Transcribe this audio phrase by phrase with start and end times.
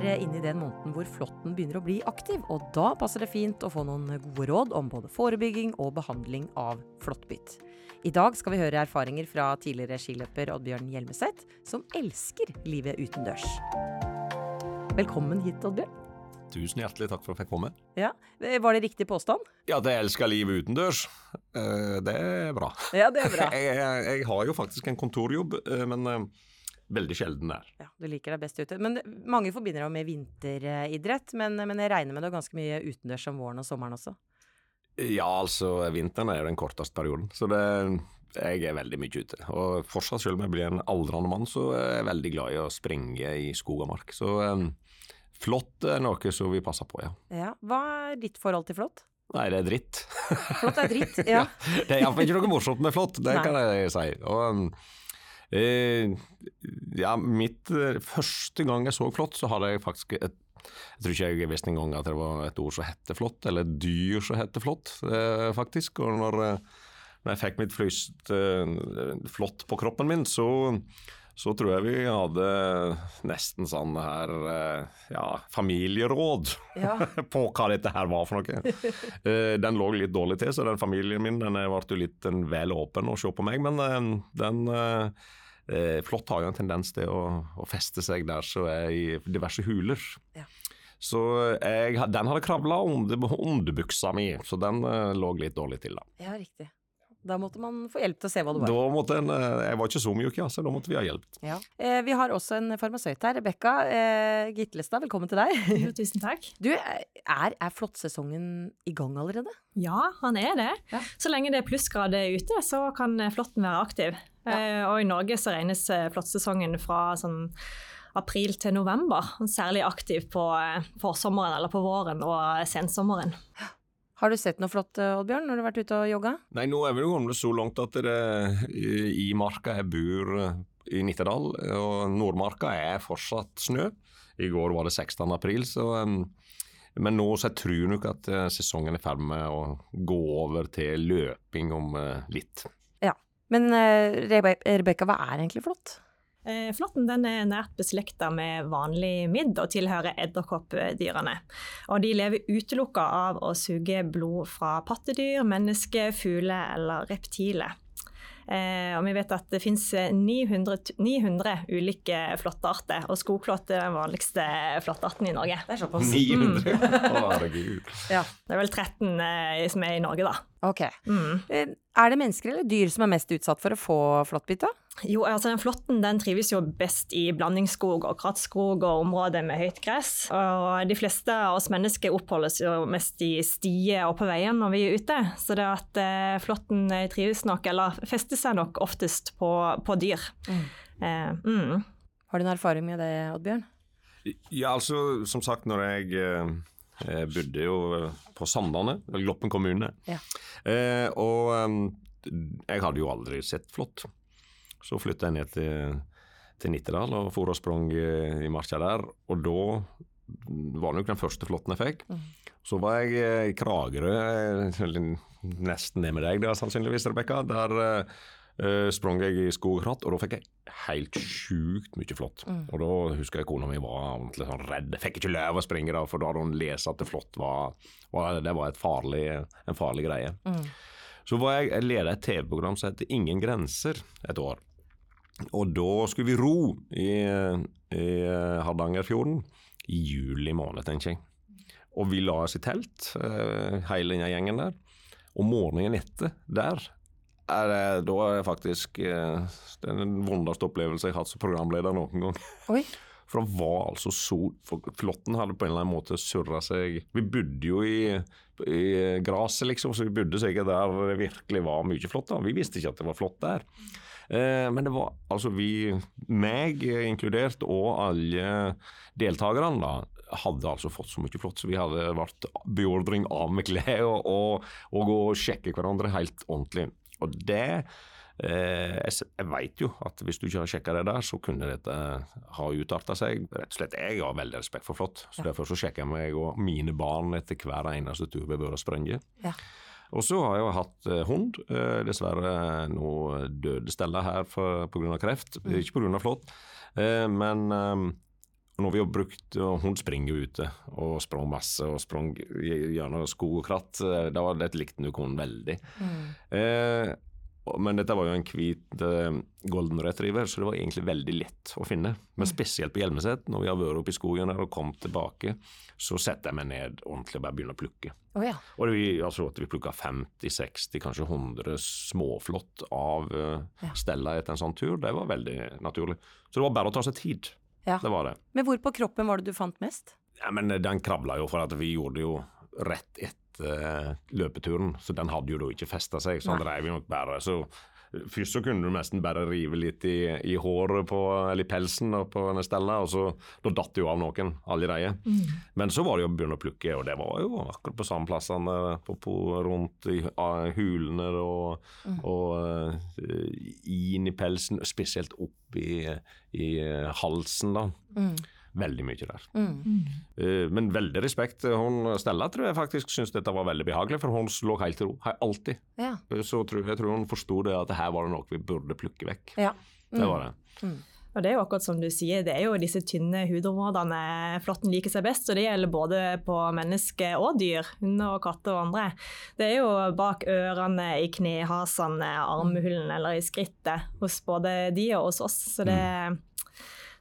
[0.00, 3.30] er inne i den måneden hvor flåtten begynner å bli aktiv, og da passer det
[3.32, 7.58] fint å få noen gode råd om både forebygging og behandling av flåttbitt.
[8.08, 13.44] I dag skal vi høre erfaringer fra tidligere skiløper Oddbjørn Hjelmeset, som elsker livet utendørs.
[14.96, 15.98] Velkommen hit, Oddbjørn.
[16.50, 17.68] Tusen hjertelig takk for at jeg fikk komme.
[17.98, 19.44] Ja, Var det riktig påstand?
[19.68, 21.04] Ja, at jeg elsker livet utendørs,
[21.54, 22.72] eh, det er bra.
[22.96, 23.50] Ja, det er bra.
[23.54, 26.48] Jeg, jeg, jeg har jo faktisk en kontorjobb, eh, men eh,
[26.90, 27.68] veldig sjelden der.
[27.80, 28.78] Ja, Du liker deg best ute.
[28.82, 28.98] Men
[29.30, 33.28] mange forbinder deg med vinteridrett, men, men jeg regner med det er ganske mye utendørs
[33.30, 34.14] om våren og sommeren også?
[35.00, 37.60] Ja, altså, vinteren er jo den korteste perioden, så det,
[38.36, 39.38] jeg er veldig mye ute.
[39.54, 42.58] Og fortsatt, selv om jeg blir en aldrende mann, så er jeg veldig glad i
[42.60, 44.12] å springe i skog og mark.
[44.14, 44.66] Så um,
[45.40, 47.14] flått er noe som vi passer på, ja.
[47.32, 47.54] ja.
[47.64, 49.06] Hva er ditt forhold til flått?
[49.30, 50.00] Nei, det er dritt.
[50.58, 51.44] Flått er dritt, ja.
[51.46, 53.44] ja det er iallfall ikke noe morsomt med flått, det Nei.
[53.46, 54.08] kan jeg si.
[54.26, 54.64] Og um,
[55.50, 56.12] Eh,
[56.94, 61.14] ja, mitt eh, Første gang jeg så flått, så hadde jeg faktisk et jeg tror
[61.14, 64.20] ikke jeg visste engang at det var et ord som hette flått, eller et dyr
[64.24, 66.02] som hette flått, eh, faktisk.
[66.04, 66.82] Og når, eh,
[67.24, 68.74] når jeg fikk mitt flyst eh,
[69.32, 70.76] flått på kroppen min, så,
[71.34, 72.46] så tror jeg vi hadde
[73.28, 76.96] nesten sånn her eh, ja, familieråd ja.
[77.32, 78.62] på hva dette her var for noe.
[79.20, 83.10] Eh, den lå litt dårlig til, så den familien min den ble litt vel åpen
[83.10, 85.28] å se på meg, men den eh,
[86.02, 87.20] Flått har jo en tendens til å,
[87.62, 90.00] å feste seg der som er i diverse huler.
[90.34, 90.42] Ja.
[90.98, 91.20] Så
[91.60, 96.08] jeg, den hadde kravla under underbuksa mi, så den lå litt dårlig til, da.
[96.24, 96.66] Ja, riktig.
[97.26, 98.70] Da måtte man få hjelp til å se hva det var.
[98.72, 101.02] Da måtte en, eh, Jeg var ikke så mjuk, ja, så da måtte vi ha
[101.04, 101.24] hjelp.
[101.44, 101.58] Ja.
[101.78, 103.36] Eh, vi har også en farmasøyt her.
[103.36, 105.52] Rebekka eh, Gitlestad, velkommen til deg.
[105.84, 106.48] Jo, tusen takk.
[106.64, 109.52] Du, er, er flåttsesongen i gang allerede?
[109.76, 110.72] Ja, han er det.
[110.92, 111.00] Ja.
[111.20, 114.20] Så lenge det er plussgrader ute, så kan flåtten være aktiv.
[114.48, 114.56] Ja.
[114.56, 117.50] Eh, og i Norge så regnes eh, flåttsesongen fra sånn
[118.18, 119.34] april til november.
[119.50, 123.34] Særlig aktiv på eh, forsommeren eller på våren og sensommeren.
[124.20, 126.34] Har du sett noe flott, Oddbjørn, når du har vært ute og jogga?
[126.58, 128.18] Nei, nå er vi kommet så langt at det
[128.68, 130.34] i marka jeg bor
[130.92, 131.48] i Nittedal,
[131.78, 133.86] og Nordmarka er fortsatt snø.
[134.40, 135.24] I går var det 16.
[135.32, 139.78] april, så men nå så jeg tror nok at sesongen er i ferd med å
[139.92, 141.96] gå over til løping om
[142.34, 142.66] litt.
[143.00, 143.14] Ja.
[143.54, 145.96] Men uh, Rebekka, hva er egentlig flått?
[146.44, 151.36] Eh, flåtten den er nært beslekta med vanlig midd og tilhører edderkoppdyrene.
[151.92, 157.76] Og de lever utelukka av å suge blod fra pattedyr, mennesker, fugler eller reptiler.
[158.50, 159.84] Eh, og vi vet at det finnes
[160.16, 164.46] 900, 900 ulike flåttearter, og skogflått er den vanligste
[164.82, 165.60] flåttearten i Norge.
[165.68, 166.10] Det er såpass.
[166.16, 166.74] 900?
[166.74, 167.28] Mm.
[167.30, 167.92] Herregud.
[168.16, 168.24] ja.
[168.24, 170.34] Det er vel 13 eh, som er i Norge, da.
[170.66, 170.82] Ok.
[171.06, 171.44] Mm.
[171.46, 174.00] Eh, er det mennesker eller dyr som er mest utsatt for å få
[174.32, 174.72] flåttbitt, da?
[175.08, 179.60] Jo, altså den Flåtten den trives jo best i blandingsskog og krattskog og områder med
[179.60, 180.12] høyt gress.
[180.34, 184.74] Og de fleste av oss mennesker oppholdes jo mest i stier og på veien når
[184.74, 185.18] vi er ute.
[185.40, 189.52] Så det at eh, flåtten trives nok, eller fester seg nok oftest på,
[189.86, 190.30] på dyr.
[190.48, 190.64] Mm.
[191.00, 191.76] Eh, mm.
[192.30, 193.64] Har du noen erfaring med det, Oddbjørn?
[194.52, 196.50] Ja, altså som sagt når jeg eh,
[197.00, 197.76] jeg bodde jo
[198.36, 199.88] på Sandane, Gloppen kommune.
[200.04, 200.18] Ja.
[200.68, 201.54] Eh, og
[202.68, 204.04] jeg hadde jo aldri sett flått.
[204.86, 205.98] Så flytta jeg ned til,
[206.60, 209.04] til Nittedal og for og sprang i marka der.
[209.30, 209.64] Og da
[210.80, 212.04] var det nok den første flåtten jeg fikk.
[212.10, 212.26] Mm.
[212.66, 214.12] Så var jeg eh, i Kragerø,
[215.64, 217.40] nesten ned med deg da, sannsynligvis, Rebekka.
[217.48, 222.44] Der uh, sprang jeg i skogkratt, og da fikk jeg helt sjukt mye flott.
[222.46, 222.62] Mm.
[222.68, 224.94] Og da husker jeg kona mi var ordentlig sånn redd.
[224.96, 227.40] Jeg fikk ikke lov å springe da, for da hadde hun lest at det flott
[227.40, 227.76] var,
[228.12, 230.34] var, det var farlig, en farlig greie.
[230.44, 230.64] Mm.
[231.28, 234.60] Så var jeg, jeg leda et TV-program som heter Ingen grenser et år.
[235.56, 237.10] Og da skulle vi ro i,
[237.96, 238.06] i
[238.66, 239.40] Hardangerfjorden
[239.90, 241.20] i juli måned, tenker jeg.
[241.98, 244.74] Og vi la oss i telt, eh, hele denne gjengen der.
[245.38, 246.82] Og morgenen etter der
[247.50, 252.28] er, da er det faktisk eh, den vondeste opplevelsen jeg har hatt som programleder noen
[252.28, 252.42] gang.
[252.70, 252.84] Oi.
[253.30, 254.36] For det var altså så
[254.98, 258.16] Flåtten hadde på en eller annen måte surra seg Vi bodde jo i,
[258.66, 258.80] i
[259.22, 262.32] gresset, liksom, så vi bodde sikkert der det virkelig var mye flått.
[262.32, 262.40] da.
[262.42, 263.62] Vi visste ikke at det var flått der.
[264.30, 265.90] Eh, men det var altså vi,
[266.30, 268.76] meg inkludert, og alle
[269.18, 272.46] deltakerne, da, hadde altså fått så mye flott, så vi hadde vært
[272.78, 276.86] beordring av med klær og, og, og gå og sjekke hverandre helt ordentlig.
[277.20, 277.64] Og det
[278.46, 281.98] eh, Jeg vet jo at hvis du ikke har sjekka det der, så kunne dette
[282.56, 283.48] ha utarta seg.
[283.50, 286.38] Rett og slett, Jeg har veldig respekt for flått, så derfor så sjekker jeg meg
[286.38, 289.20] og mine barn etter hver eneste tur vi bør sprenge.
[289.44, 289.56] Ja.
[290.10, 291.60] Og så har jeg jo hatt eh, hund.
[291.70, 293.12] Eh, dessverre nå
[293.62, 294.48] døde Stella her
[294.90, 295.20] pga.
[295.22, 295.78] kreft, mm.
[295.78, 296.22] ikke pga.
[296.22, 296.50] flått.
[296.98, 297.68] Eh, men
[298.80, 300.66] når vi har brukt, Hun springer jo ute
[300.96, 304.00] og sprang masse og sprang gjennom skog og kratt.
[304.32, 305.76] Da var det likte hun veldig.
[306.00, 306.22] Mm.
[306.56, 307.12] Eh,
[307.78, 309.36] men dette var jo en hvit uh,
[309.70, 312.14] golden retriever, så det var egentlig veldig lett å finne.
[312.34, 312.50] Men mm.
[312.50, 315.54] spesielt på Hjelmeset, når vi har vært oppe i skogen og kommet tilbake,
[316.00, 318.12] så setter jeg meg ned ordentlig og bare begynner å plukke.
[318.38, 318.54] Oh, ja.
[318.78, 324.62] Og det, altså, at vi plukka 50-60, kanskje 100 småflått av uh, stella etter en
[324.62, 326.16] sånn tur, det var veldig naturlig.
[326.48, 327.52] Så det var bare å ta seg tid.
[327.88, 327.98] Ja.
[328.02, 328.38] Det var det.
[328.56, 330.16] Men hvor på kroppen var det du fant mest?
[330.40, 332.38] Ja, men Den kravla jo, for at vi gjorde det jo
[332.86, 336.42] rett etter uh, løpeturen, så den hadde jo da ikke festa seg.
[336.42, 337.40] Så han dreiv jo nok bare.
[337.44, 337.62] Så
[338.10, 342.16] Først så kunne du nesten bare rive litt i, i håret på, eller i pelsen
[342.32, 343.22] på Stella, og så
[343.62, 345.12] da datt det jo av noen allerede.
[345.22, 345.52] Mm.
[345.78, 348.08] Men så var det jo å begynne å plukke, og det var jo akkurat på
[348.08, 348.76] samme plassene
[349.06, 350.18] på, på, rundt i
[350.74, 352.18] hulene og, mm.
[352.26, 356.02] og uh, inn i pelsen, spesielt opp i,
[356.50, 356.72] i
[357.22, 357.90] halsen, da.
[358.18, 358.34] Mm
[358.78, 359.46] veldig mye der.
[359.56, 360.00] Mm.
[360.38, 361.66] Uh, men veldig respekt.
[361.66, 365.12] Hun Stella tror jeg faktisk syntes dette var veldig behagelig, for hun lå helt til
[365.12, 365.18] ro.
[365.32, 365.82] Alltid.
[366.00, 366.16] Ja.
[366.30, 368.98] Uh, så tror, jeg tror hun forsto det at her var det noe vi burde
[368.98, 369.56] plukke vekk.
[369.60, 369.74] Ja.
[370.10, 370.18] Mm.
[370.20, 370.52] Det var det.
[370.86, 370.98] Mm.
[371.30, 374.90] Og det er jo akkurat som du sier, det er jo disse tynne hudområdene flåtten
[374.90, 375.46] liker seg best.
[375.50, 379.04] Og det gjelder både på mennesker og dyr, hunder og katter og andre.
[379.58, 385.28] Det er jo bak ørene, i knehasene, armhulen eller i skrittet hos både de og
[385.28, 385.58] hos oss.
[385.76, 386.40] Så det, mm.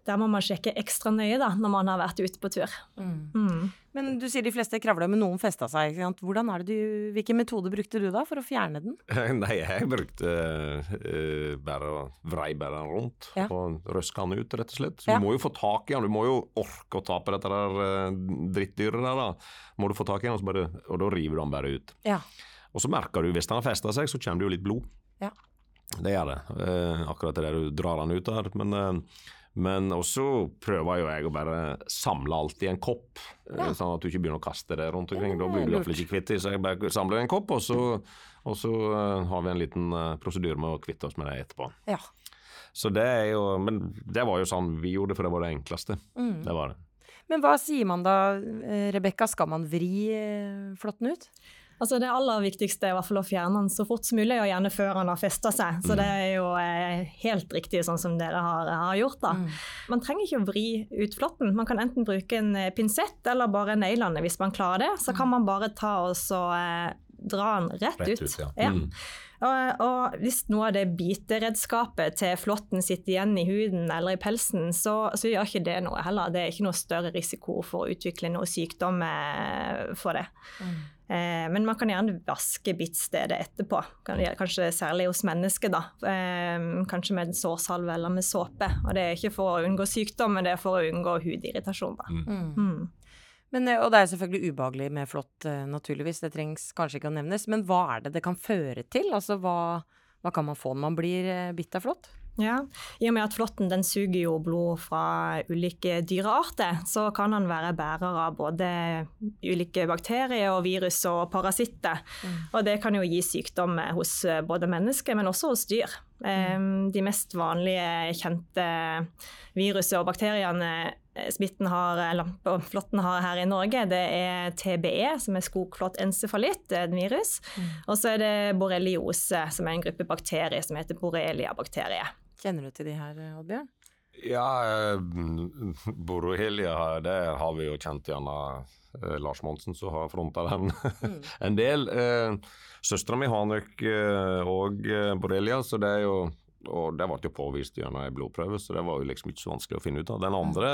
[0.07, 2.71] Der må man sjekke ekstra nøye da, når man har vært ute på tur.
[2.97, 3.17] Mm.
[3.35, 3.63] Mm.
[3.97, 5.97] Men du sier de fleste kravla, men noen festa seg.
[6.21, 8.97] Hvordan er det du, Hvilken metode brukte du da for å fjerne den?
[9.41, 10.33] Nei, jeg brukte
[10.85, 13.47] uh, bare å vrei bare den rundt ja.
[13.49, 15.01] og røske den ut, rett og slett.
[15.01, 15.17] Så ja.
[15.17, 17.51] Du må jo få tak i den, du må jo orke å ta på dette
[17.55, 18.21] der uh,
[18.59, 19.23] drittdyret der.
[19.23, 19.57] da.
[19.81, 21.95] Må du få tak i den, og, bare, og da river du den bare ut.
[22.05, 22.21] Ja.
[22.69, 24.85] Og så merker du, hvis den har festa seg, så kommer det jo litt blod.
[25.19, 25.33] Ja.
[25.97, 26.39] Det gjør det.
[26.53, 28.53] Uh, akkurat det der du drar den ut der.
[28.61, 28.79] Men
[29.57, 30.23] men også
[30.61, 31.59] prøver jo jeg å bare
[31.89, 33.19] samle alt i en kopp,
[33.49, 33.71] eh, ja.
[33.75, 35.37] sånn at du ikke begynner å kaste det rundt omkring.
[35.39, 36.39] Da blir du iallfall ikke kvitt det.
[36.43, 37.79] Så jeg bare samler i en kopp, og så,
[38.45, 41.39] og så uh, har vi en liten uh, prosedyre med å kvitte oss med det
[41.43, 41.71] etterpå.
[41.89, 41.99] Ja.
[42.77, 45.43] Så det er jo Men det var jo sånn vi gjorde det, for det var
[45.43, 45.97] det enkleste.
[46.13, 46.43] Mm.
[46.45, 47.07] Det var det.
[47.29, 48.15] Men hva sier man da,
[48.93, 49.27] Rebekka?
[49.29, 50.09] Skal man vri
[50.81, 51.27] flåtten ut?
[51.79, 54.35] Altså Det aller viktigste er i hvert fall å fjerne den så fort som mulig,
[54.35, 55.79] og gjerne før den har festa seg.
[55.85, 59.19] Så det er jo eh, helt riktig sånn som dere har, har gjort.
[59.23, 59.35] da.
[59.39, 59.45] Mm.
[59.93, 61.53] Man trenger ikke å vri ut flåtten.
[61.55, 64.91] Man kan enten bruke en eh, pinsett eller bare neglene hvis man klarer det.
[65.05, 66.89] Så kan man bare ta og så eh,
[67.21, 68.21] dra den rett, rett ut.
[68.21, 68.51] ut ja.
[68.55, 68.71] Ja.
[68.75, 68.87] Mm.
[69.39, 74.19] Og, og, hvis noe av det biteredskapet til flåtten sitter igjen i huden eller i
[74.19, 76.33] pelsen, så, så, gjør ikke det noe heller.
[76.33, 80.25] Det er ikke noe større risiko for å utvikle noe sykdom eh, for det.
[80.59, 80.75] Mm.
[81.09, 83.79] Eh, men man kan gjerne vaske bittstedet etterpå,
[84.09, 85.71] kanskje særlig hos mennesker.
[85.71, 85.85] da.
[86.03, 86.59] Eh,
[86.91, 88.67] kanskje med en sårsalve eller med såpe.
[88.83, 91.95] Og det er ikke for å unngå sykdom, men det er for å unngå hudirritasjon.
[91.95, 92.11] da.
[92.11, 92.55] Mm.
[92.59, 92.89] Mm.
[93.55, 96.21] Men, eh, og det er selvfølgelig ubehagelig med flått, eh, naturligvis.
[96.25, 97.47] Det trengs kanskje ikke å nevnes.
[97.49, 99.11] Men hva er det det kan føre til?
[99.15, 99.81] Altså hva,
[100.23, 102.11] hva kan man få når man blir eh, bitt av flått?
[102.39, 102.61] Ja,
[103.03, 107.49] I og med at flåtten den suger jo blod fra ulike dyrearter, så kan den
[107.49, 108.69] være bærer av både
[109.43, 111.99] ulike bakterier og virus og parasitter.
[112.23, 112.37] Mm.
[112.53, 115.97] Og det kan jo gi sykdom hos både mennesker, men også hos dyr.
[116.23, 116.93] Mm.
[116.95, 118.69] De mest vanlige kjente
[119.59, 120.71] viruset og bakteriene
[121.33, 126.93] smitten har, eller flåtten har her i Norge, det er TBE, som er skogflåttencefalitt, et
[126.93, 127.37] virus.
[127.55, 127.69] Mm.
[127.87, 132.07] Og så er det borreliose, som er en gruppe bakterier som heter borrelia-bakterie.
[132.39, 133.69] Kjenner du til de her, Oddbjørn?
[134.25, 134.99] Ja, eh,
[136.09, 138.65] borrelia, det har vi jo kjent gjennom
[138.99, 141.17] eh, Lars Monsen, som har fronta den mm.
[141.47, 141.87] en del.
[142.81, 143.83] Søstera mi har nok
[144.47, 144.85] òg
[145.19, 146.19] borrelia, så det er jo
[146.67, 149.53] og det ble jo påvist gjennom ei blodprøve, så det var jo liksom ikke så
[149.53, 150.19] vanskelig å finne ut av.
[150.25, 150.73] Den andre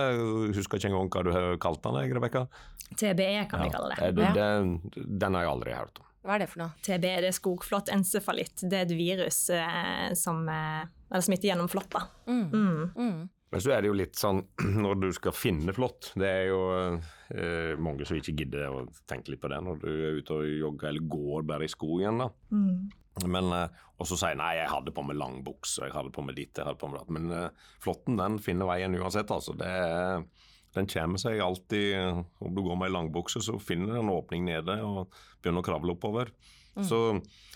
[0.56, 2.48] husker ikke engang hva du kalte den, Rebekka?
[2.96, 4.26] TBE kan vi kalle det.
[4.36, 4.50] det,
[4.96, 6.10] den har jeg aldri hørt om.
[6.26, 6.74] Hva er det for noe?
[6.82, 8.66] TBE det er skogflåttencefalitt.
[8.66, 12.02] Det er et virus eh, som eh, smitter gjennom flåtta.
[12.26, 12.46] Mm.
[12.50, 12.84] Mm.
[12.98, 13.24] Mm.
[13.54, 14.42] Men så er det jo litt sånn
[14.84, 16.62] når du skal finne flått Det er jo
[16.98, 20.50] eh, mange som ikke gidder å tenke litt på det når du er ute og
[20.50, 22.24] jogger eller går bare i skogen.
[22.26, 22.32] da.
[22.50, 22.90] Mm.
[23.24, 26.26] Men, eh, og så sier jeg nei, jeg hadde på meg langbukse, jeg hadde på
[26.26, 27.14] meg ditt, jeg hadde på meg datt.
[27.16, 29.56] Men uh, flåtten den finner veien uansett, altså.
[29.60, 29.72] Det
[30.76, 31.94] den kommer seg alltid
[32.44, 35.68] Om du går med ei langbukse, så finner den en åpning nede og begynner å
[35.70, 36.34] kravle oppover.
[36.76, 36.84] Mm.
[36.84, 37.00] Så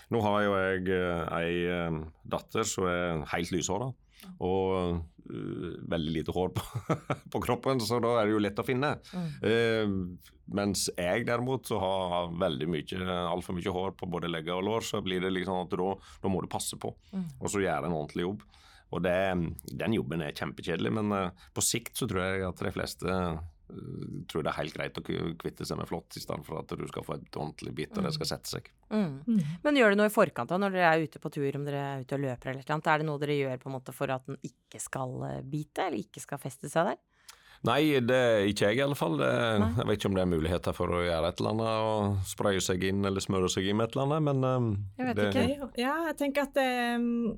[0.08, 1.02] nå har jo jeg
[1.36, 1.90] ei
[2.24, 3.90] datter som er helt lyshåra
[4.38, 5.00] og
[5.30, 6.64] uh, veldig lite hår på,
[7.32, 8.94] på, kroppen, så da er det jo lett å finne.
[9.14, 9.30] Mm.
[9.44, 14.66] Uh, mens jeg derimot så har veldig mye, altfor mye hår på både legger og
[14.66, 15.92] lår, så blir det liksom at da,
[16.24, 17.28] da må du passe på, mm.
[17.38, 18.44] og så gjøre en ordentlig jobb.
[18.90, 19.14] Og det,
[19.78, 23.22] den jobben er kjempekjedelig, men uh, på sikt så tror jeg at de fleste
[24.30, 26.86] tror det er helt greit å kvitte seg med flått, i stedet for at du
[26.90, 28.70] skal få et ordentlig bit og det skal sette seg.
[28.90, 29.20] Mm.
[29.26, 29.40] Mm.
[29.64, 31.84] Men gjør det noe i forkant da, når dere er ute på tur, om dere
[31.84, 32.80] er ute og løper eller noe?
[32.94, 35.16] Er det noe dere gjør på en måte for at den ikke skal
[35.50, 37.00] bite, eller ikke skal feste seg der?
[37.68, 39.18] Nei, det er ikke jeg i alle fall.
[39.20, 42.30] Det, jeg vet ikke om det er muligheter for å gjøre et eller annet og
[42.30, 45.20] spraye seg inn eller smøre seg inn med et eller annet, men um, Jeg vet
[45.20, 45.66] det, ikke.
[45.82, 46.56] Ja, jeg tenker at
[46.96, 47.34] um,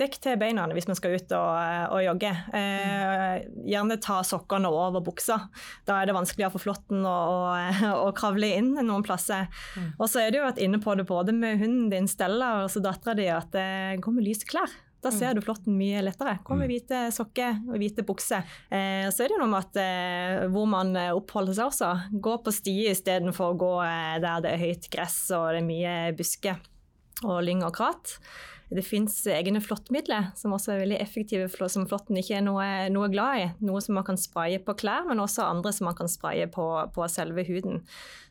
[0.00, 1.60] dekk til beina hvis man skal ut og,
[1.94, 2.32] og jogge.
[2.50, 5.38] Uh, gjerne ta sokkene over buksa.
[5.86, 9.46] Da er det vanskeligere for flåtten å, å, å, kravle inn noen plasser.
[9.78, 9.92] Mm.
[10.00, 12.74] Og så er det jo vært inne på det både med hunden din Stella og
[12.82, 14.74] dattera di at det går med lyse klær.
[15.04, 15.38] Da ser mm.
[15.38, 16.38] du flåtten mye lettere.
[16.46, 16.72] Kom med mm.
[16.72, 18.42] hvite sokker og hvite bukser.
[18.66, 21.92] Eh, så er det noe med at eh, hvor man eh, oppholder seg også.
[22.18, 25.68] Gå på stier istedenfor å gå eh, der det er høyt gress og det er
[25.68, 26.58] mye busker
[27.26, 28.18] og lyng og krat.
[28.68, 33.08] Det fins egne flåttmidler som også er veldig effektive, som flåtten ikke er noe, noe,
[33.12, 33.46] glad i.
[33.64, 36.66] Noe som man kan spraye på klær, men også andre som man kan spraye på,
[36.92, 37.80] på selve huden.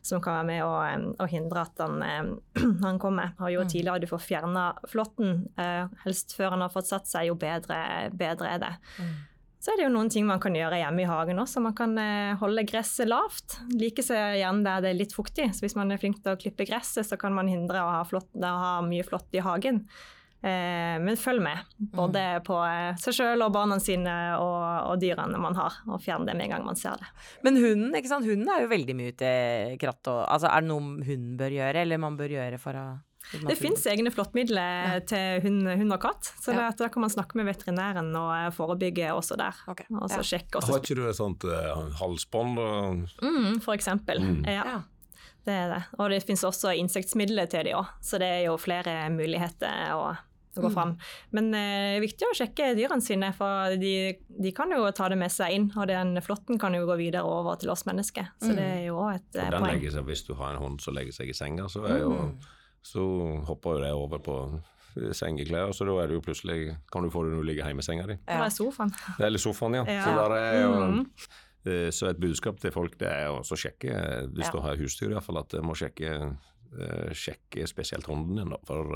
[0.06, 0.74] Som kan være med å,
[1.18, 1.98] å hindre at han,
[2.86, 3.34] han, kommer.
[3.42, 3.72] Og jo mm.
[3.74, 7.80] tidligere du får fjerna flåtten, eh, helst før han har fått satt seg, jo bedre,
[8.14, 8.76] bedre er det.
[9.02, 9.16] Mm.
[9.58, 11.60] Så er det jo noen ting man kan gjøre hjemme i hagen også.
[11.64, 13.58] Man kan eh, holde gresset lavt.
[13.74, 15.48] Like så gjerne der det er litt fuktig.
[15.50, 18.04] Så hvis man er flink til å klippe gresset, så kan man hindre å ha,
[18.06, 19.82] flott, å ha mye flått i hagen.
[20.38, 22.44] Eh, men følg med, både mm.
[22.46, 24.60] på eh, seg sjøl og barna sine og,
[24.92, 27.10] og, dyrene man har, og fjern det med en gang man ser det.
[27.42, 28.28] Men hunden ikke sant?
[28.28, 29.32] Hunden er jo veldig mye ute
[29.74, 30.02] i kratt.
[30.06, 32.86] Og, altså, er det noe hunden bør gjøre, eller man bør gjøre for å
[33.28, 35.00] det finnes egne flåttmidler ja.
[35.04, 36.68] til hund, hund, og katt, så ja.
[36.72, 39.58] da kan man snakke med veterinæren og eh, forebygge også der.
[39.68, 39.84] Okay.
[39.92, 40.28] Og så ja.
[40.30, 40.72] sjekke også.
[40.72, 42.62] Har ikke du et sånt uh, halsbånd?
[43.20, 44.22] Mm, for eksempel.
[44.22, 44.40] Mm.
[44.48, 44.78] Ja.
[45.44, 45.82] Det er det.
[45.98, 50.08] Og det finnes også insektmidler til de òg, så det er jo flere muligheter å
[50.58, 50.76] å gå mm.
[50.76, 50.94] fram.
[51.36, 53.94] Men eh, det er viktig å sjekke dyrene sine, for de,
[54.28, 55.68] de, kan jo ta det med seg inn.
[55.74, 58.32] Og den flåtten kan jo gå videre over til oss mennesker.
[58.42, 59.84] Så det er jo òg et den poeng.
[59.88, 62.34] Seg, hvis du har en hund som legger seg i senga, så, jo, mm.
[62.86, 63.06] så
[63.48, 64.38] hopper jo det over på
[65.14, 67.84] sengeklær, så da er det jo plutselig kan du få det når du ligger hjemme
[67.84, 68.16] i senga di.
[68.18, 68.38] Ja.
[68.38, 68.94] Eller sofaen.
[69.18, 69.84] Eller sofaen, ja.
[69.86, 70.06] ja.
[70.06, 71.04] Så der er jo mm.
[71.92, 73.92] Så et budskap til folk det er å sjekke,
[74.32, 74.52] hvis ja.
[74.54, 76.14] du har husdyr iallfall, at du må sjekke,
[77.12, 78.54] sjekke spesielt hunden din.
[78.54, 78.94] Da, for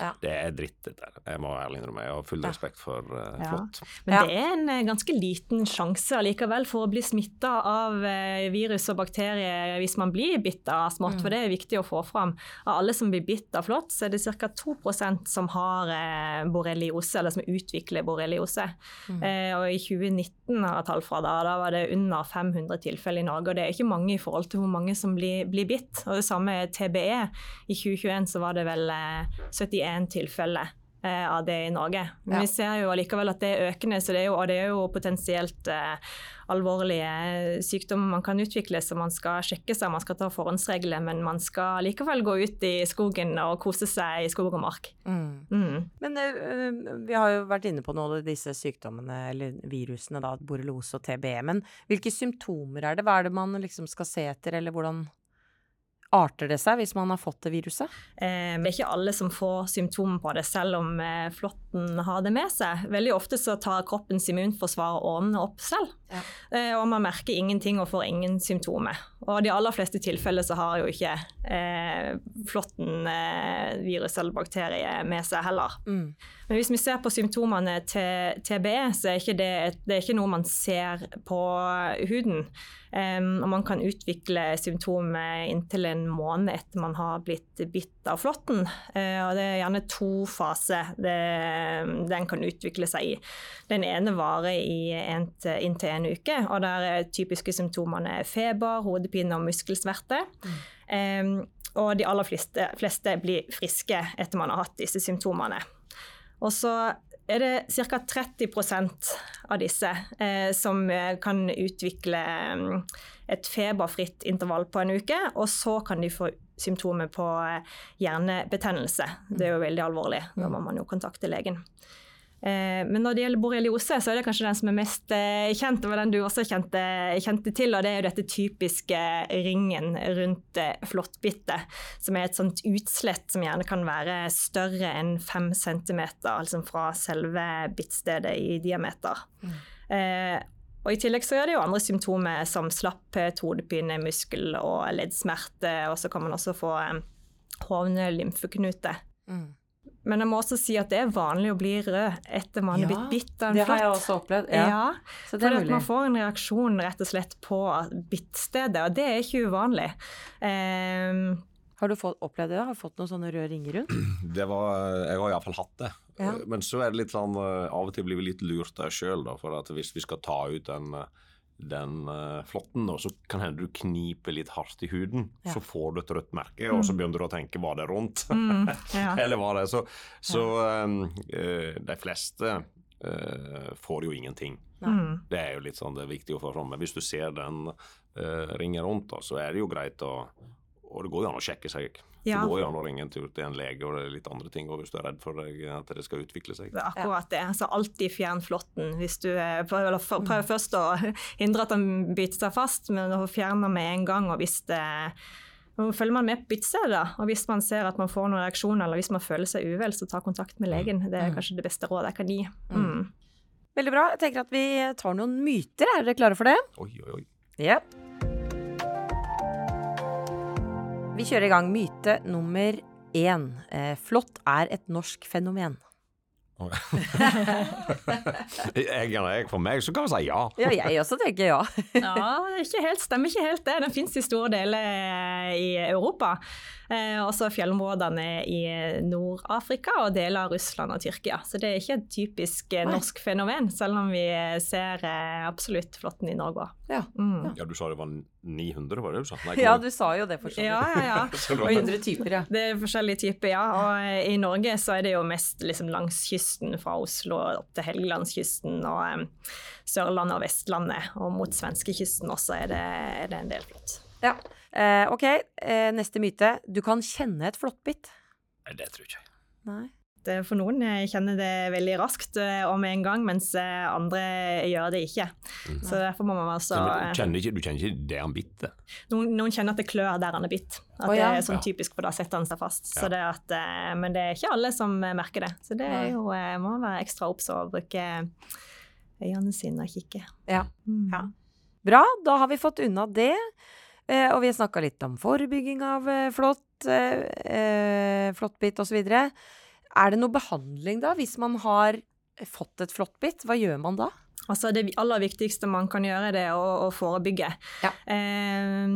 [0.00, 0.10] ja.
[0.18, 1.06] Det er dritt, dette.
[1.22, 2.02] Jeg må ærlig innrømme.
[2.02, 3.50] Jeg har full respekt for uh, ja.
[3.52, 3.78] flått.
[4.08, 8.46] Men det er en uh, ganske liten sjanse allikevel for å bli smitta av uh,
[8.54, 11.22] virus og bakterier hvis man blir bitt av smått, mm.
[11.22, 12.34] for det er viktig å få fram.
[12.66, 14.50] Av alle som blir bitt av flått, så er det ca.
[14.50, 14.74] 2
[15.30, 15.90] som har
[16.50, 18.64] borreliose, eller som utvikler borreliose.
[19.08, 19.22] Mm.
[19.58, 23.26] og i 2019 har jeg tall fra da, da var det under 500 tilfeller i
[23.26, 23.52] Norge.
[23.52, 26.02] Og det er ikke mange i forhold til hvor mange som blir, blir bitt.
[26.06, 27.20] Og det samme TBE.
[27.68, 28.90] I 2021 så var det vel
[29.52, 30.66] 71 én tilfelle
[31.04, 32.08] eh, av det i Norge.
[32.24, 32.44] Men ja.
[32.44, 34.72] vi ser jo allikevel at det er økende, så det er jo, og det er
[34.72, 36.14] jo potensielt eh,
[36.52, 41.22] alvorlige sykdommer man kan utvikle, så man skal sjekke seg, man skal ta forhåndsregler, men
[41.24, 44.92] man skal likevel gå ut i skogen og kose seg i skog og mark.
[45.08, 45.26] Mm.
[45.48, 45.88] Mm.
[46.04, 50.34] Men uh, vi har jo vært inne på noen av disse sykdommene, eller virusene, da,
[50.40, 51.38] borreliose og TBE.
[51.48, 53.06] Men hvilke symptomer er det?
[53.06, 55.06] Hva er det man liksom skal se etter, eller hvordan
[56.14, 57.90] Arter det seg hvis man har fått det viruset?
[58.16, 62.22] Eh, det er ikke alle som får symptomer på det, selv om eh, flåtten har
[62.22, 62.86] det med seg.
[62.92, 65.90] Veldig ofte så tar kroppens immunforsvar årene opp selv.
[66.14, 66.22] Ja.
[66.58, 68.98] Eh, og man merker ingenting og får ingen symptomer.
[69.24, 71.14] Og i de aller fleste tilfeller så har jo ikke
[71.48, 72.14] eh,
[72.50, 75.78] flåtten eh, virus eller bakterie med seg heller.
[75.88, 76.14] Mm.
[76.48, 79.52] Men hvis vi ser på symptomene til TBE, så er ikke det,
[79.86, 81.40] det er ikke noe man ser på
[82.10, 82.44] huden.
[82.94, 88.60] Og man kan utvikle symptomer inntil en måned etter man har blitt bitt av flåtten.
[88.94, 91.16] Uh, og det er gjerne to faser det,
[92.10, 93.16] den kan utvikle seg i.
[93.72, 98.84] Den ene varer i en til, inntil en uke, og der er typiske symptomene feber,
[98.86, 100.22] hodepine og muskelsverte.
[100.44, 100.56] Mm.
[100.94, 101.36] Um,
[101.82, 105.58] og de aller fleste, fleste blir friske etter man har hatt disse symptomene.
[106.44, 106.70] Og så
[107.26, 107.52] er det
[107.88, 107.98] ca.
[107.98, 109.12] 30%
[109.48, 112.22] av disse eh, som eh, kan utvikle
[112.60, 112.82] mm,
[113.26, 119.08] et feberfritt intervall på en uke, og så kan de få symptomer på eh, hjernebetennelse.
[119.28, 120.22] Det er jo veldig alvorlig.
[120.36, 121.62] Da må man jo kontakte legen.
[122.44, 125.52] Eh, men når det gjelder borreliose, så er det kanskje den som er mest eh,
[125.56, 126.82] kjent, og den du også kjente,
[127.24, 127.72] kjente til.
[127.72, 129.00] Og det er jo dette typiske
[129.32, 135.16] ringen rundt eh, flåttbittet, som er et sånt utslett som gjerne kan være større enn
[135.24, 137.46] fem centimeter, altså fra selve
[137.78, 139.24] bittstedet i diameter.
[139.44, 139.56] Mm.
[140.84, 145.72] Og I tillegg så er det jo andre symptomer som slapphet, hodepine, muskel- og leddsmerte.
[145.92, 146.72] Og så kan man også få
[147.68, 149.00] hovne lymfeknuter.
[149.30, 149.52] Mm.
[150.04, 152.84] Men jeg må også si at det er vanlig å bli rød etter man har
[152.84, 154.50] Ja, blitt bitt av en Det har jeg også opplevd.
[154.52, 154.66] Ja.
[154.68, 155.72] Ja, Så det er for at mulig.
[155.74, 157.58] man får en reaksjon rett og slett på
[158.12, 159.90] bittstedet, og det er ikke uvanlig.
[160.44, 161.42] Um,
[161.80, 162.58] Har du fått, opplevd det?
[162.62, 163.94] Har du fått noen sånne røde ringer rundt?
[164.36, 164.68] Det var,
[165.08, 165.90] jeg har iallfall hatt det.
[166.22, 166.32] Ja.
[166.46, 168.86] Men så er det litt sånn eh, Av og til blir vi litt lurt av
[168.92, 171.08] oss sjøl, for at hvis vi skal ta ut den, eh,
[171.56, 175.28] den eh, flåtten, og så kan hende du kniper litt hardt i huden.
[175.42, 175.54] Ja.
[175.54, 178.26] Så får du et rødt merke, og så begynner du å tenke var det rundt?
[178.30, 179.14] mm, ja.
[179.20, 179.84] Eller var det så
[180.20, 184.58] Så eh, de fleste eh, får jo ingenting.
[184.84, 185.20] Mm.
[185.30, 186.74] Det er jo litt sånn det er viktig å få fram.
[186.74, 190.16] Men hvis du ser den eh, ringen rundt, da, så er det jo greit å
[190.94, 191.96] Og det går jo an å sjekke seg.
[192.24, 192.40] Ja.
[192.40, 194.28] Det går jo an å ringe en tur til en lege og det er litt
[194.32, 196.72] andre ting og hvis du er redd for deg, at det skal utvikle seg.
[196.72, 197.42] Det er akkurat det.
[197.58, 200.84] Så alltid fjern flåtten du eh, prøv først å
[201.42, 204.30] hindre at den biter seg fast, men å fjerne den med en gang.
[204.32, 204.80] og hvis det
[205.76, 207.02] følger man med på byttestedet, da.
[207.18, 209.92] og hvis man ser at man får noen reaksjoner eller hvis man føler seg uvel,
[209.92, 211.02] så ta kontakt med legen.
[211.10, 211.34] Det er Mm.
[211.36, 212.48] kanskje det beste rådet jeg kan gi.
[212.70, 213.12] Mm.
[213.74, 214.04] Veldig bra.
[214.14, 214.64] Jeg tenker at vi
[214.94, 215.88] tar noen myter.
[215.98, 216.54] Er dere klare for det?
[216.78, 217.24] Oi, oi, oi.
[217.58, 217.80] Ja.
[221.14, 222.74] Vi kjører i gang myte nummer
[223.14, 223.44] én.
[223.70, 225.76] Eh, flått er et norsk fenomen.
[228.78, 230.42] jeg, jeg, for meg så kan vi si ja.
[230.58, 231.60] Ja, jeg også tenker ja.
[231.98, 233.76] Ja, ikke helt, stemmer ikke helt det.
[233.86, 236.34] Den finnes i store deler i Europa.
[236.90, 238.58] Eh, også fjellområdene i
[239.08, 241.38] Nord-Afrika og deler av Russland og Tyrkia.
[241.48, 242.94] Så det er ikke et typisk eh, Nei.
[242.98, 246.74] norsk fenomen, selv om vi eh, ser eh, absolutt flåtten i Norge òg.
[246.92, 247.00] Ja.
[247.16, 247.54] Mm.
[247.56, 248.10] Ja, Du sa det var
[248.44, 249.38] 900, var det du sa?
[249.46, 250.68] Nei, ja, du sa jo det for så vidt.
[250.68, 251.20] Ja, ja, ja.
[251.56, 252.42] Og var- 100 typer, ja.
[252.52, 253.62] Det er forskjellige typer, ja.
[253.78, 257.70] Og eh, i Norge så er det jo mest liksom langs kysten, fra Oslo opp
[257.76, 259.54] til Helgelandskysten og eh,
[259.88, 261.08] Sørlandet og Vestlandet.
[261.16, 262.82] Og mot svenskekysten også er det,
[263.24, 263.98] er det en del flott.
[264.24, 264.36] ja.
[264.74, 265.22] Eh, ok,
[265.62, 266.56] eh, neste myte.
[266.66, 268.08] Du kan kjenne et flåttbitt.
[268.74, 269.30] Det tror ikke jeg.
[269.68, 269.84] Nei.
[270.24, 273.84] Det- For noen eh, kjenner det veldig raskt eh, og med en gang, mens eh,
[273.92, 274.22] andre
[274.70, 275.26] gjør det ikke.
[275.84, 278.32] Så derfor må man være så eh, du, kjenner ikke, du kjenner ikke det han
[278.32, 278.64] bitt?
[279.12, 280.80] noen, noen kjenner at det klør der han er bitt.
[280.96, 281.28] At oh, ja.
[281.34, 281.64] det er sånn Ja.
[281.68, 282.88] typisk, for da setter han seg fast.
[282.94, 283.02] Ja.
[283.02, 285.52] Så det at, eh, men det er ikke alle som eh, merker det.
[285.68, 288.08] Så det er jo, eh, må være ekstra obs og bruke
[289.20, 290.24] øynene sine og kikke.
[290.48, 290.64] Ja.
[290.88, 291.08] Mm.
[291.12, 291.22] Ja.
[291.84, 293.34] Bra, da har vi fått unna det.
[294.10, 298.98] Eh, og vi har snakka litt om forebygging av eh, flått, eh, eh, flåttbitt osv.
[299.04, 301.90] Er det noe behandling da, hvis man har
[302.44, 303.46] fått et flåttbitt?
[303.48, 304.08] Hva gjør man da?
[304.50, 307.48] Altså det aller viktigste man kan gjøre, det er å, å forebygge.
[307.84, 307.92] Ja.
[308.12, 308.88] Eh,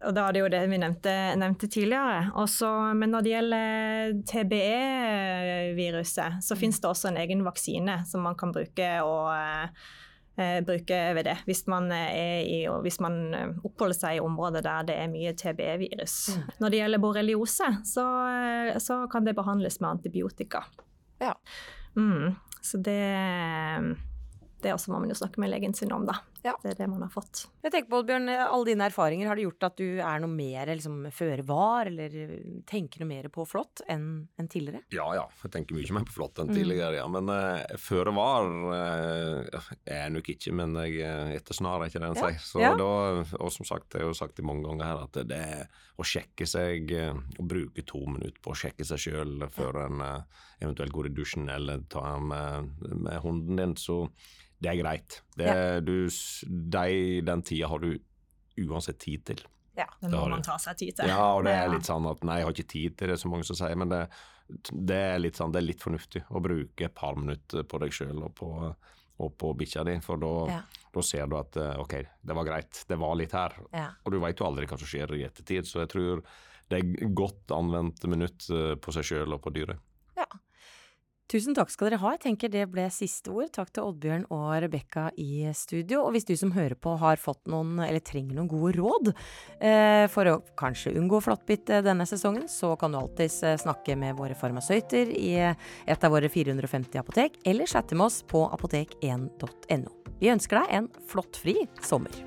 [0.00, 2.30] og da er det jo det vi nevnte, nevnte tidligere.
[2.40, 8.36] Også, men når det gjelder TBE-viruset, så finnes det også en egen vaksine som man
[8.40, 9.68] kan bruke og eh,
[10.66, 11.36] bruke ved det.
[11.48, 15.34] Hvis man, er i, hvis man eh, oppholder seg i områder der det er mye
[15.36, 16.16] TBE-virus.
[16.36, 16.46] Mm.
[16.62, 20.64] Når det gjelder borreliose, så, eh, så kan det behandles med antibiotika.
[21.20, 21.34] Ja.
[21.96, 23.00] Mm, så det
[24.60, 26.18] det også må man jo snakke med legen sin om, da.
[26.46, 26.54] Ja.
[26.62, 27.44] Det er det man har fått.
[27.64, 30.70] Jeg tenker på, Bjørn, alle dine erfaringer, har det gjort at du er noe mer
[30.72, 32.14] liksom, føre var, eller
[32.70, 34.06] tenker noe mer på flått enn
[34.40, 34.82] en tidligere?
[34.94, 36.56] Ja ja, jeg tenker mye mer på flått enn Mm.
[36.56, 37.06] tidligere, ja.
[37.12, 42.02] Men uh, føre var uh, er jeg nok ikke, men jeg uh, ettersnar, er ikke
[42.02, 42.42] det en Ja, sier.
[42.42, 42.72] Så ja.
[42.78, 42.90] da,
[43.38, 45.68] og som sagt, jeg har jo sagt det mange ganger her, at det er
[46.00, 50.00] å sjekke seg, eh, å bruke to minutter på å sjekke seg sjøl før en
[50.00, 52.70] eh, eventuelt går i dusjen eller tar med,
[53.04, 54.06] med hunden din, så
[54.60, 55.20] det er greit.
[55.40, 55.52] Det,
[55.86, 55.94] du,
[56.76, 57.94] de, den tida har du
[58.60, 59.40] uansett tid til.
[59.78, 61.08] Ja, Det må man ta seg tid til.
[61.08, 63.30] Ja, og det er litt sånn at nei, jeg har ikke tid til det, så
[63.32, 64.00] mange som sier, men det,
[64.74, 67.94] det er litt sånn, det er litt fornuftig å bruke et par minutter på deg
[67.96, 68.50] sjøl og på,
[69.20, 70.60] og på bikkja di, for da, Ja.
[70.92, 73.56] da ser du at eh, ok, det var greit, det var litt her.
[73.72, 73.88] Ja.
[74.04, 76.22] Og du veit jo aldri hva som skjer i ettertid, så jeg tror
[76.70, 79.80] det er godt anvendt minutt eh, på seg sjøl og på dyret.
[81.30, 82.10] Tusen takk skal dere ha.
[82.16, 83.52] Jeg tenker det ble siste ord.
[83.54, 86.00] Takk til Oddbjørn og Rebekka i studio.
[86.02, 90.06] Og hvis du som hører på har fått noen, eller trenger noen gode råd eh,
[90.10, 94.18] for å kanskje unngå flåttbitt eh, denne sesongen, så kan du alltids eh, snakke med
[94.18, 99.94] våre farmasøyter i eh, et av våre 450 apotek, eller chatte med oss på apotek1.no.
[100.20, 102.26] Vi ønsker deg en flåttfri sommer.